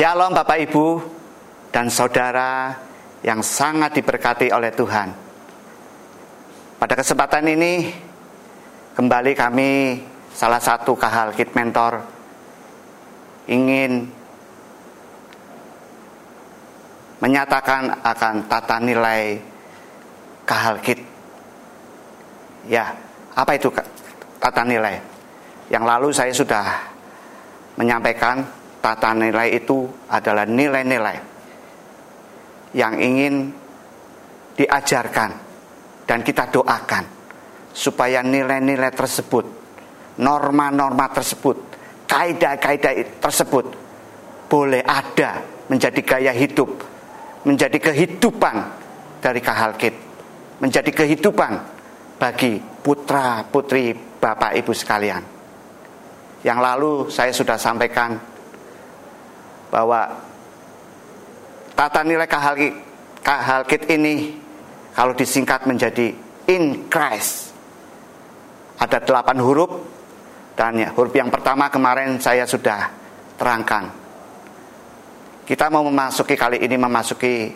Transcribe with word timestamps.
Shalom 0.00 0.32
Bapak 0.32 0.64
Ibu 0.64 0.96
dan 1.68 1.92
saudara 1.92 2.72
yang 3.20 3.44
sangat 3.44 4.00
diberkati 4.00 4.48
oleh 4.48 4.72
Tuhan. 4.72 5.12
Pada 6.80 6.96
kesempatan 6.96 7.44
ini 7.44 7.92
kembali 8.96 9.36
kami 9.36 10.00
salah 10.32 10.56
satu 10.56 10.96
kahal 10.96 11.36
kit 11.36 11.52
mentor 11.52 12.00
ingin 13.44 14.08
menyatakan 17.20 18.00
akan 18.00 18.48
tata 18.48 18.80
nilai 18.80 19.36
kahal 20.48 20.80
kit. 20.80 21.04
Ya, 22.72 22.96
apa 23.36 23.52
itu 23.52 23.68
tata 24.40 24.64
nilai? 24.64 24.96
Yang 25.68 25.84
lalu 25.84 26.08
saya 26.16 26.32
sudah 26.32 26.88
menyampaikan 27.76 28.59
tata 28.80 29.12
nilai 29.12 29.52
itu 29.54 29.84
adalah 30.08 30.48
nilai-nilai 30.48 31.16
yang 32.74 32.96
ingin 32.96 33.52
diajarkan 34.56 35.30
dan 36.08 36.20
kita 36.24 36.50
doakan 36.50 37.04
supaya 37.70 38.20
nilai-nilai 38.24 38.90
tersebut, 38.90 39.46
norma-norma 40.18 41.06
tersebut, 41.14 41.56
kaidah-kaidah 42.10 43.22
tersebut 43.22 43.66
boleh 44.50 44.82
ada 44.82 45.38
menjadi 45.70 46.00
gaya 46.02 46.32
hidup, 46.34 46.82
menjadi 47.46 47.78
kehidupan 47.78 48.56
dari 49.22 49.38
kahalkit, 49.38 49.94
menjadi 50.58 50.90
kehidupan 50.90 51.52
bagi 52.18 52.58
putra-putri 52.58 53.94
Bapak 53.94 54.58
Ibu 54.58 54.72
sekalian. 54.74 55.22
Yang 56.42 56.58
lalu 56.58 56.92
saya 57.12 57.32
sudah 57.32 57.56
sampaikan 57.60 58.29
bahwa 59.70 60.10
tata 61.78 62.02
nilai 62.02 62.26
kahalkit, 62.26 62.74
kahalkit 63.22 63.82
ini 63.88 64.36
kalau 64.92 65.14
disingkat 65.14 65.64
menjadi 65.64 66.12
in 66.50 66.90
Christ. 66.90 67.54
Ada 68.80 69.00
delapan 69.00 69.38
huruf 69.38 69.70
dan 70.58 70.76
ya, 70.76 70.90
huruf 70.92 71.14
yang 71.14 71.30
pertama 71.30 71.70
kemarin 71.70 72.18
saya 72.18 72.44
sudah 72.44 72.90
terangkan. 73.38 73.92
Kita 75.46 75.66
mau 75.72 75.82
memasuki 75.86 76.34
kali 76.38 76.62
ini 76.62 76.76
memasuki 76.78 77.50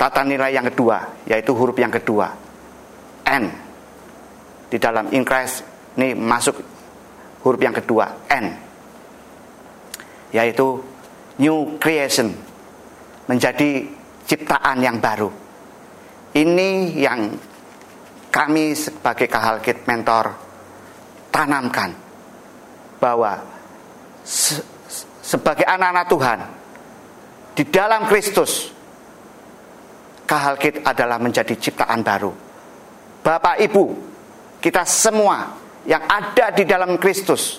tata 0.00 0.24
nilai 0.24 0.54
yang 0.56 0.64
kedua, 0.72 1.26
yaitu 1.28 1.52
huruf 1.52 1.76
yang 1.76 1.92
kedua. 1.92 2.28
N. 3.30 3.44
Di 4.70 4.78
dalam 4.80 5.12
in 5.12 5.26
Christ 5.26 5.66
ini 5.98 6.16
masuk 6.16 6.56
huruf 7.44 7.60
yang 7.60 7.76
kedua, 7.76 8.30
N. 8.32 8.69
Yaitu 10.30 10.82
new 11.38 11.76
creation. 11.78 12.34
Menjadi 13.26 13.86
ciptaan 14.26 14.82
yang 14.82 14.98
baru. 14.98 15.30
Ini 16.30 16.70
yang 16.94 17.34
kami 18.30 18.78
sebagai 18.78 19.26
kahalkit 19.26 19.86
mentor 19.90 20.30
tanamkan 21.34 21.90
bahwa 23.02 23.42
se 24.22 24.62
sebagai 25.18 25.66
anak-anak 25.66 26.06
Tuhan 26.10 26.38
di 27.54 27.64
dalam 27.70 28.06
Kristus 28.06 28.70
kahalkit 30.26 30.86
adalah 30.86 31.18
menjadi 31.18 31.54
ciptaan 31.58 32.06
baru. 32.06 32.30
Bapak 33.22 33.58
Ibu, 33.62 33.84
kita 34.62 34.86
semua 34.86 35.58
yang 35.86 36.06
ada 36.06 36.54
di 36.54 36.62
dalam 36.62 36.94
Kristus 36.98 37.58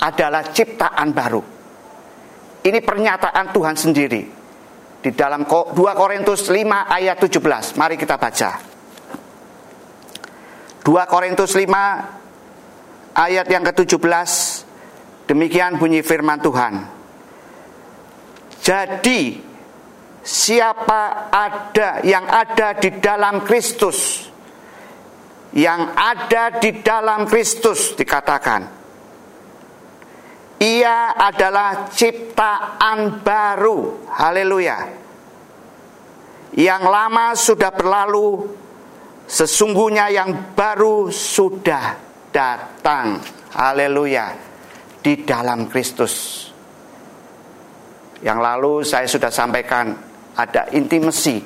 adalah 0.00 0.48
ciptaan 0.48 1.12
baru. 1.12 1.59
Ini 2.60 2.78
pernyataan 2.84 3.56
Tuhan 3.56 3.76
sendiri 3.76 4.22
di 5.00 5.10
dalam 5.16 5.48
2 5.48 5.72
Korintus 5.96 6.52
5 6.52 6.60
ayat 6.92 7.16
17. 7.16 7.80
Mari 7.80 7.96
kita 7.96 8.20
baca. 8.20 8.50
2 10.84 10.84
Korintus 11.08 11.56
5 11.56 13.16
ayat 13.16 13.46
yang 13.48 13.64
ke-17 13.64 14.30
demikian 15.24 15.80
bunyi 15.80 16.04
firman 16.04 16.40
Tuhan. 16.44 16.74
Jadi 18.60 19.40
siapa 20.20 21.32
ada 21.32 22.04
yang 22.04 22.28
ada 22.28 22.76
di 22.76 23.00
dalam 23.00 23.40
Kristus 23.40 24.28
yang 25.56 25.96
ada 25.96 26.60
di 26.60 26.84
dalam 26.84 27.26
Kristus 27.26 27.96
dikatakan 27.96 28.79
ia 30.60 31.16
adalah 31.16 31.88
ciptaan 31.88 33.24
baru. 33.24 34.04
Haleluya. 34.12 34.78
Yang 36.52 36.82
lama 36.84 37.32
sudah 37.32 37.72
berlalu 37.72 38.44
sesungguhnya 39.24 40.12
yang 40.12 40.52
baru 40.52 41.08
sudah 41.08 41.96
datang. 42.28 43.24
Haleluya. 43.56 44.36
Di 45.00 45.24
dalam 45.24 45.64
Kristus. 45.72 46.44
Yang 48.20 48.38
lalu 48.44 48.72
saya 48.84 49.08
sudah 49.08 49.32
sampaikan 49.32 49.96
ada 50.36 50.68
intimacy 50.76 51.40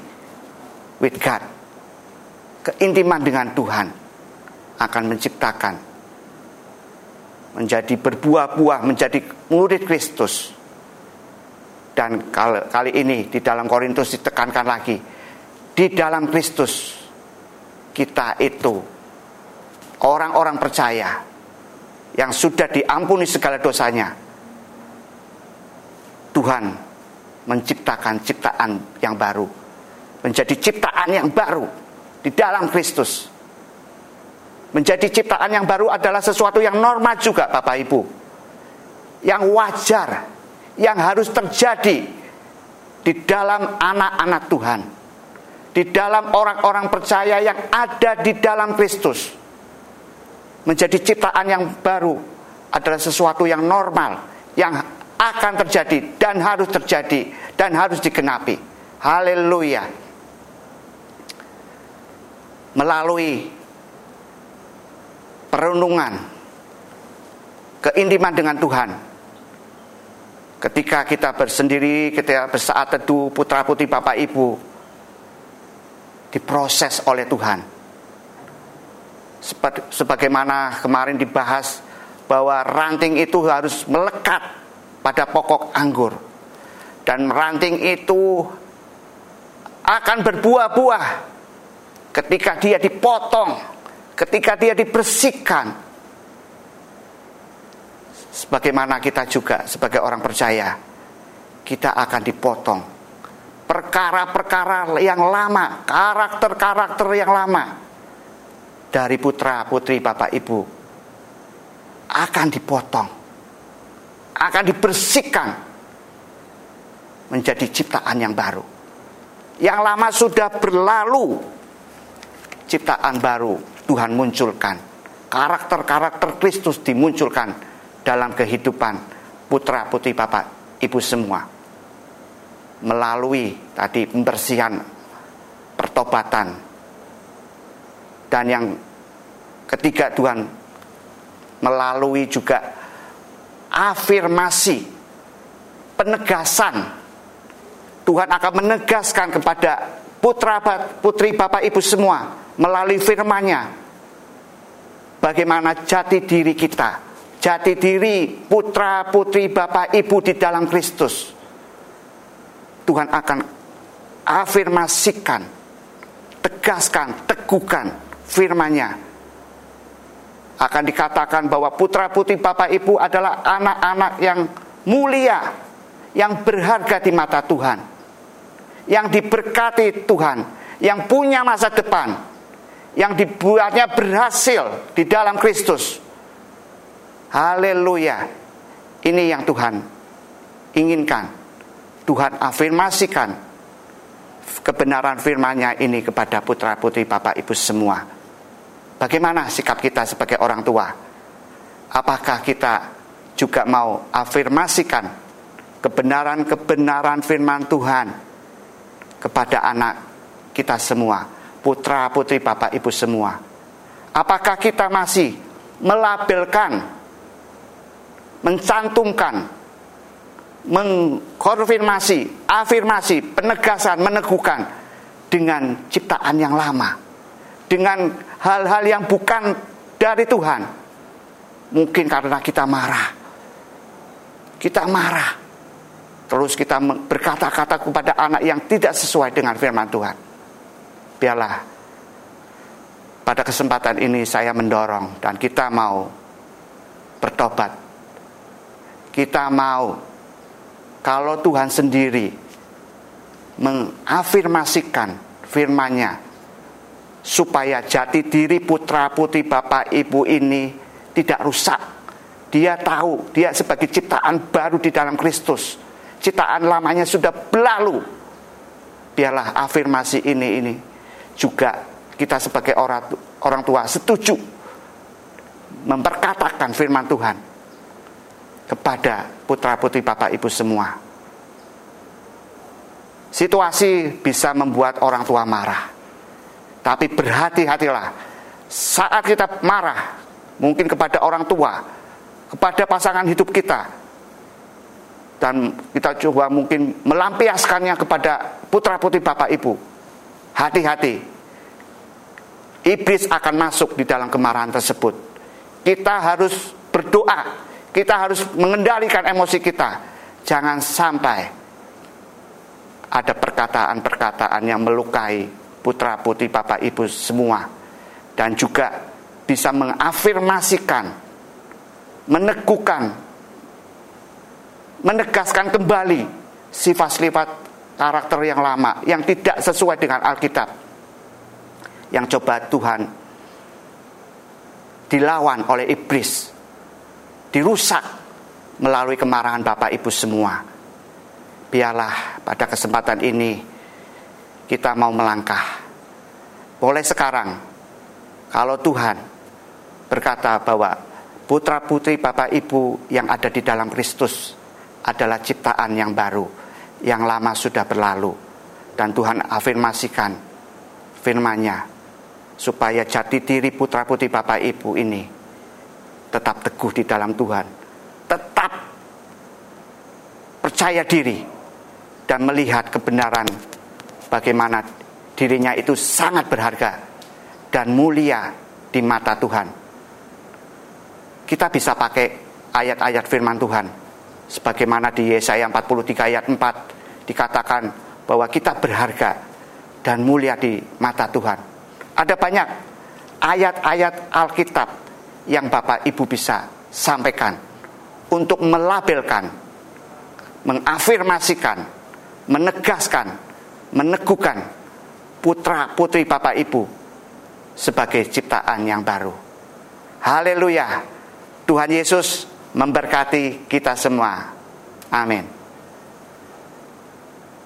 with 0.98 1.22
God. 1.22 1.42
Keintiman 2.66 3.22
dengan 3.22 3.54
Tuhan 3.54 3.86
akan 4.82 5.02
menciptakan 5.06 5.93
menjadi 7.54 7.94
berbuah-buah 7.96 8.82
menjadi 8.82 9.22
murid 9.50 9.86
Kristus. 9.86 10.50
Dan 11.94 12.34
kali 12.34 12.90
ini 12.90 13.30
di 13.30 13.38
dalam 13.38 13.70
Korintus 13.70 14.18
ditekankan 14.18 14.66
lagi 14.66 14.98
di 15.74 15.90
dalam 15.90 16.30
Kristus 16.30 16.94
kita 17.90 18.38
itu 18.38 18.78
orang-orang 20.06 20.54
percaya 20.58 21.18
yang 22.14 22.30
sudah 22.30 22.70
diampuni 22.70 23.26
segala 23.26 23.58
dosanya. 23.58 24.14
Tuhan 26.34 26.64
menciptakan 27.46 28.22
ciptaan 28.22 28.98
yang 28.98 29.14
baru, 29.14 29.46
menjadi 30.22 30.54
ciptaan 30.58 31.10
yang 31.10 31.28
baru 31.30 31.66
di 32.22 32.30
dalam 32.34 32.70
Kristus. 32.70 33.33
Menjadi 34.74 35.06
ciptaan 35.06 35.54
yang 35.54 35.70
baru 35.70 35.86
adalah 35.86 36.18
sesuatu 36.18 36.58
yang 36.58 36.74
normal 36.82 37.14
juga, 37.22 37.46
Bapak 37.46 37.76
Ibu, 37.86 38.00
yang 39.22 39.46
wajar, 39.54 40.26
yang 40.74 40.98
harus 40.98 41.30
terjadi 41.30 42.02
di 43.06 43.12
dalam 43.22 43.78
anak-anak 43.78 44.42
Tuhan, 44.50 44.80
di 45.70 45.82
dalam 45.94 46.34
orang-orang 46.34 46.90
percaya 46.90 47.38
yang 47.38 47.70
ada 47.70 48.18
di 48.18 48.34
dalam 48.42 48.74
Kristus. 48.74 49.30
Menjadi 50.66 50.98
ciptaan 50.98 51.46
yang 51.46 51.78
baru 51.78 52.18
adalah 52.74 52.98
sesuatu 52.98 53.46
yang 53.46 53.62
normal, 53.62 54.26
yang 54.58 54.74
akan 55.14 55.52
terjadi 55.62 56.18
dan 56.18 56.42
harus 56.42 56.66
terjadi 56.66 57.30
dan 57.54 57.78
harus 57.78 58.02
digenapi. 58.02 58.58
Haleluya. 58.98 59.86
Melalui 62.74 63.62
perenungan 65.54 66.18
keintiman 67.78 68.34
dengan 68.34 68.58
Tuhan. 68.58 68.90
Ketika 70.58 71.06
kita 71.06 71.30
bersendiri, 71.30 72.10
ketika 72.10 72.50
bersaat 72.50 72.98
teduh 72.98 73.30
putra 73.30 73.62
putri 73.62 73.86
Bapak 73.86 74.18
Ibu 74.18 74.58
diproses 76.34 77.06
oleh 77.06 77.22
Tuhan. 77.30 77.62
Sebagaimana 79.94 80.82
kemarin 80.82 81.14
dibahas 81.14 81.78
bahwa 82.26 82.66
ranting 82.66 83.22
itu 83.22 83.38
harus 83.46 83.86
melekat 83.86 84.42
pada 85.04 85.30
pokok 85.30 85.70
anggur. 85.70 86.18
Dan 87.06 87.30
ranting 87.30 87.78
itu 87.78 88.42
akan 89.84 90.18
berbuah-buah 90.24 91.04
ketika 92.10 92.56
dia 92.56 92.80
dipotong, 92.80 93.73
ketika 94.14 94.54
dia 94.54 94.72
dibersihkan. 94.72 95.94
Sebagaimana 98.34 98.98
kita 98.98 99.30
juga 99.30 99.62
sebagai 99.62 100.02
orang 100.02 100.18
percaya, 100.18 100.74
kita 101.62 101.94
akan 101.94 102.22
dipotong. 102.22 102.80
Perkara-perkara 103.64 104.98
yang 104.98 105.22
lama, 105.22 105.86
karakter-karakter 105.86 107.08
yang 107.14 107.30
lama 107.30 107.64
dari 108.90 109.16
putra-putri 109.22 110.02
Bapak 110.02 110.34
Ibu 110.34 110.60
akan 112.10 112.46
dipotong 112.50 113.08
akan 114.34 114.62
dibersihkan 114.66 115.48
menjadi 117.30 117.66
ciptaan 117.70 118.18
yang 118.18 118.34
baru. 118.34 118.62
Yang 119.62 119.78
lama 119.78 120.08
sudah 120.10 120.48
berlalu, 120.50 121.38
ciptaan 122.66 123.22
baru 123.22 123.73
Tuhan 123.84 124.16
munculkan. 124.16 124.76
Karakter-karakter 125.28 126.40
Kristus 126.40 126.80
dimunculkan 126.80 127.52
dalam 128.06 128.32
kehidupan 128.32 128.94
putra 129.50 129.84
putri 129.90 130.16
Bapak 130.16 130.78
Ibu 130.80 130.98
semua. 131.02 131.42
Melalui 132.84 133.52
tadi 133.74 134.06
pembersihan 134.08 134.78
pertobatan. 135.74 136.54
Dan 138.28 138.44
yang 138.46 138.64
ketiga 139.68 140.10
Tuhan 140.12 140.44
melalui 141.60 142.28
juga 142.28 142.60
afirmasi 143.72 144.86
penegasan. 145.98 146.76
Tuhan 148.04 148.28
akan 148.28 148.52
menegaskan 148.60 149.32
kepada 149.40 149.72
putra 150.20 150.60
putri 151.00 151.32
Bapak 151.32 151.64
Ibu 151.64 151.80
semua 151.80 152.43
melalui 152.58 153.02
firman-Nya 153.02 153.62
bagaimana 155.18 155.72
jati 155.88 156.22
diri 156.22 156.52
kita, 156.52 157.00
jati 157.40 157.72
diri 157.80 158.28
putra 158.28 159.08
putri 159.08 159.48
Bapak 159.48 159.96
Ibu 159.96 160.16
di 160.20 160.34
dalam 160.36 160.68
Kristus. 160.68 161.32
Tuhan 162.84 163.08
akan 163.08 163.38
afirmasikan, 164.28 165.42
tegaskan, 166.44 167.24
teguhkan 167.24 167.86
firman-Nya. 168.28 169.16
Akan 170.54 170.86
dikatakan 170.86 171.50
bahwa 171.50 171.72
putra 171.74 172.12
putri 172.12 172.36
Bapak 172.36 172.70
Ibu 172.70 173.00
adalah 173.00 173.42
anak-anak 173.42 174.12
yang 174.20 174.38
mulia, 174.86 175.40
yang 176.14 176.44
berharga 176.44 177.02
di 177.02 177.10
mata 177.10 177.42
Tuhan, 177.42 177.78
yang 178.86 179.08
diberkati 179.10 180.06
Tuhan, 180.06 180.38
yang 180.78 181.08
punya 181.10 181.42
masa 181.42 181.72
depan, 181.72 182.33
yang 182.94 183.18
dibuatnya 183.18 183.90
berhasil 183.90 184.94
di 184.94 185.04
dalam 185.06 185.38
Kristus. 185.38 185.98
Haleluya. 187.34 188.18
Ini 189.04 189.22
yang 189.34 189.42
Tuhan 189.42 189.74
inginkan. 190.78 191.24
Tuhan 192.04 192.36
afirmasikan 192.36 193.32
kebenaran 194.60 195.16
firman-Nya 195.16 195.80
ini 195.80 196.04
kepada 196.04 196.44
putra-putri 196.44 197.08
Bapak 197.08 197.36
Ibu 197.40 197.54
semua. 197.56 198.04
Bagaimana 199.00 199.48
sikap 199.48 199.80
kita 199.80 200.04
sebagai 200.04 200.38
orang 200.40 200.60
tua? 200.62 200.86
Apakah 201.90 202.38
kita 202.44 202.74
juga 203.34 203.66
mau 203.66 204.08
afirmasikan 204.12 205.04
kebenaran-kebenaran 205.82 207.20
firman 207.20 207.66
Tuhan 207.66 208.06
kepada 209.18 209.64
anak 209.64 209.94
kita 210.54 210.78
semua, 210.78 211.24
putra 211.64 212.12
putri 212.12 212.44
bapak 212.44 212.76
ibu 212.76 212.92
semua. 212.92 213.40
Apakah 214.12 214.60
kita 214.60 214.92
masih 214.92 215.32
melabelkan, 215.80 216.84
mencantumkan, 218.44 219.48
mengkonfirmasi, 220.68 222.46
afirmasi, 222.46 223.16
penegasan, 223.32 224.00
meneguhkan 224.04 224.60
dengan 225.32 225.88
ciptaan 225.88 226.36
yang 226.36 226.52
lama, 226.54 226.94
dengan 227.66 228.12
hal-hal 228.44 228.82
yang 228.84 229.02
bukan 229.08 229.56
dari 229.96 230.28
Tuhan. 230.28 230.62
Mungkin 231.74 232.06
karena 232.06 232.38
kita 232.38 232.68
marah, 232.68 233.08
kita 234.60 234.84
marah. 234.86 235.42
Terus 236.24 236.56
kita 236.56 236.80
berkata-kata 236.80 237.76
kepada 237.82 238.12
anak 238.16 238.42
yang 238.46 238.60
tidak 238.64 238.96
sesuai 238.96 239.36
dengan 239.36 239.58
firman 239.60 239.90
Tuhan. 239.90 240.16
Biarlah 241.18 241.74
pada 243.24 243.40
kesempatan 243.40 243.96
ini 244.04 244.28
saya 244.28 244.52
mendorong 244.52 245.16
dan 245.18 245.40
kita 245.40 245.72
mau 245.72 246.06
bertobat. 247.18 247.72
Kita 249.08 249.48
mau 249.48 249.96
kalau 251.00 251.40
Tuhan 251.40 251.72
sendiri 251.72 252.28
mengafirmasikan 253.56 255.40
firman-Nya 255.46 256.20
supaya 257.24 257.80
jati 257.80 258.26
diri 258.26 258.60
putra 258.60 259.08
putri 259.08 259.46
bapak 259.46 259.94
ibu 259.94 260.28
ini 260.28 260.74
tidak 261.14 261.40
rusak 261.46 261.80
dia 262.54 262.78
tahu 262.78 263.34
dia 263.34 263.50
sebagai 263.50 263.90
ciptaan 263.90 264.54
baru 264.54 264.78
di 264.78 264.94
dalam 264.94 265.18
Kristus. 265.18 265.74
Ciptaan 266.22 266.62
lamanya 266.70 267.02
sudah 267.02 267.34
berlalu. 267.34 267.98
Biarlah 269.18 269.58
afirmasi 269.58 270.22
ini 270.22 270.48
ini 270.62 270.74
juga 271.34 271.82
kita 272.14 272.38
sebagai 272.38 272.74
orang 272.78 273.10
orang 273.42 273.62
tua 273.66 273.82
setuju 273.90 274.38
memperkatakan 275.84 276.70
firman 276.72 277.04
Tuhan 277.10 277.36
kepada 278.64 279.28
putra 279.44 279.76
putri 279.76 280.00
bapak 280.00 280.32
ibu 280.32 280.48
semua. 280.48 280.96
Situasi 283.34 284.22
bisa 284.22 284.54
membuat 284.54 285.02
orang 285.02 285.26
tua 285.26 285.42
marah. 285.42 285.90
Tapi 286.80 287.10
berhati-hatilah 287.10 288.06
saat 288.70 289.22
kita 289.26 289.60
marah 289.66 290.18
mungkin 290.58 290.86
kepada 290.86 291.22
orang 291.24 291.44
tua 291.46 291.82
kepada 292.50 292.86
pasangan 292.86 293.26
hidup 293.26 293.50
kita 293.50 293.90
dan 295.42 295.74
kita 295.90 296.14
coba 296.28 296.46
mungkin 296.46 296.94
melampiaskannya 297.02 297.94
kepada 297.98 298.62
putra 298.70 298.96
putri 299.00 299.18
bapak 299.18 299.50
ibu 299.50 299.74
hati-hati. 300.54 301.14
Iblis 302.84 303.28
akan 303.28 303.54
masuk 303.56 303.96
di 303.96 304.04
dalam 304.04 304.28
kemarahan 304.28 304.72
tersebut. 304.72 305.14
Kita 305.84 306.14
harus 306.20 306.72
berdoa. 306.92 307.64
Kita 307.94 308.14
harus 308.26 308.44
mengendalikan 308.56 309.24
emosi 309.24 309.58
kita. 309.60 309.90
Jangan 310.44 310.78
sampai 310.82 311.40
ada 313.08 313.32
perkataan-perkataan 313.32 314.62
yang 314.66 314.82
melukai 314.84 315.48
putra 315.80 316.18
putri 316.20 316.50
bapak 316.50 316.82
ibu 316.84 317.08
semua. 317.08 317.64
Dan 318.34 318.52
juga 318.58 318.90
bisa 319.46 319.70
mengafirmasikan 319.70 321.24
meneguhkan, 322.24 323.12
menegaskan 325.04 325.68
kembali 325.68 326.24
sifat-sifat 326.72 327.48
karakter 327.94 328.40
yang 328.42 328.60
lama 328.60 329.02
yang 329.06 329.22
tidak 329.22 329.62
sesuai 329.62 329.96
dengan 329.98 330.20
Alkitab. 330.22 330.68
Yang 332.14 332.38
coba 332.38 332.62
Tuhan 332.70 333.00
dilawan 335.10 335.66
oleh 335.66 335.90
iblis, 335.90 336.50
dirusak 337.50 338.04
melalui 338.78 339.18
kemarahan 339.18 339.62
Bapak 339.62 339.90
Ibu 339.94 340.10
semua. 340.10 340.62
Biarlah 341.70 342.38
pada 342.46 342.70
kesempatan 342.70 343.18
ini 343.22 343.58
kita 344.70 344.94
mau 344.94 345.10
melangkah. 345.10 345.82
Boleh 346.78 347.02
sekarang 347.02 347.58
kalau 348.50 348.78
Tuhan 348.78 349.16
berkata 350.06 350.62
bahwa 350.62 350.94
putra-putri 351.50 352.18
Bapak 352.18 352.54
Ibu 352.54 353.10
yang 353.10 353.26
ada 353.26 353.50
di 353.50 353.58
dalam 353.62 353.90
Kristus 353.90 354.54
adalah 355.04 355.42
ciptaan 355.42 355.92
yang 355.98 356.14
baru, 356.16 356.46
yang 357.04 357.28
lama 357.28 357.52
sudah 357.52 357.84
berlalu. 357.84 358.32
Dan 358.94 359.10
Tuhan 359.12 359.42
afirmasikan 359.50 360.32
firman-Nya 361.20 361.78
supaya 362.54 363.02
jati 363.02 363.42
diri 363.42 363.74
putra-putri 363.74 364.30
Bapak 364.30 364.62
Ibu 364.62 364.90
ini 364.94 365.22
tetap 366.30 366.62
teguh 366.62 366.92
di 366.94 367.02
dalam 367.02 367.34
Tuhan, 367.34 367.66
tetap 368.30 368.72
percaya 370.62 371.02
diri 371.02 371.42
dan 372.26 372.46
melihat 372.46 372.90
kebenaran 372.90 373.46
bagaimana 374.30 374.82
dirinya 375.34 375.74
itu 375.74 375.98
sangat 375.98 376.46
berharga 376.46 376.92
dan 377.70 377.90
mulia 377.90 378.54
di 378.94 379.02
mata 379.02 379.34
Tuhan 379.34 379.84
kita 381.44 381.68
bisa 381.68 381.92
pakai 381.92 382.26
ayat-ayat 382.72 383.24
firman 383.28 383.60
Tuhan. 383.60 383.86
Sebagaimana 384.48 385.12
di 385.12 385.32
Yesaya 385.32 385.68
43 385.68 386.28
ayat 386.28 386.44
4 386.48 386.58
dikatakan 387.24 387.82
bahwa 388.24 388.46
kita 388.48 388.76
berharga 388.78 389.36
dan 390.04 390.20
mulia 390.24 390.56
di 390.56 390.80
mata 391.00 391.28
Tuhan. 391.28 391.58
Ada 392.14 392.34
banyak 392.36 392.68
ayat-ayat 393.40 394.30
Alkitab 394.32 394.88
yang 395.48 395.68
Bapak 395.68 396.04
Ibu 396.08 396.24
bisa 396.24 396.68
sampaikan 396.88 397.56
untuk 398.32 398.60
melabelkan, 398.64 399.50
mengafirmasikan, 400.64 401.78
menegaskan, 402.48 403.26
meneguhkan 403.92 404.58
putra 405.44 405.92
putri 405.92 406.24
Bapak 406.24 406.56
Ibu 406.56 406.82
sebagai 407.76 408.24
ciptaan 408.30 408.86
yang 408.88 409.04
baru. 409.04 409.32
Haleluya. 410.24 411.04
Tuhan 411.64 411.90
Yesus 411.92 412.48
memberkati 412.72 413.68
kita 413.68 413.96
semua. 413.96 414.52
Amin. 415.12 415.53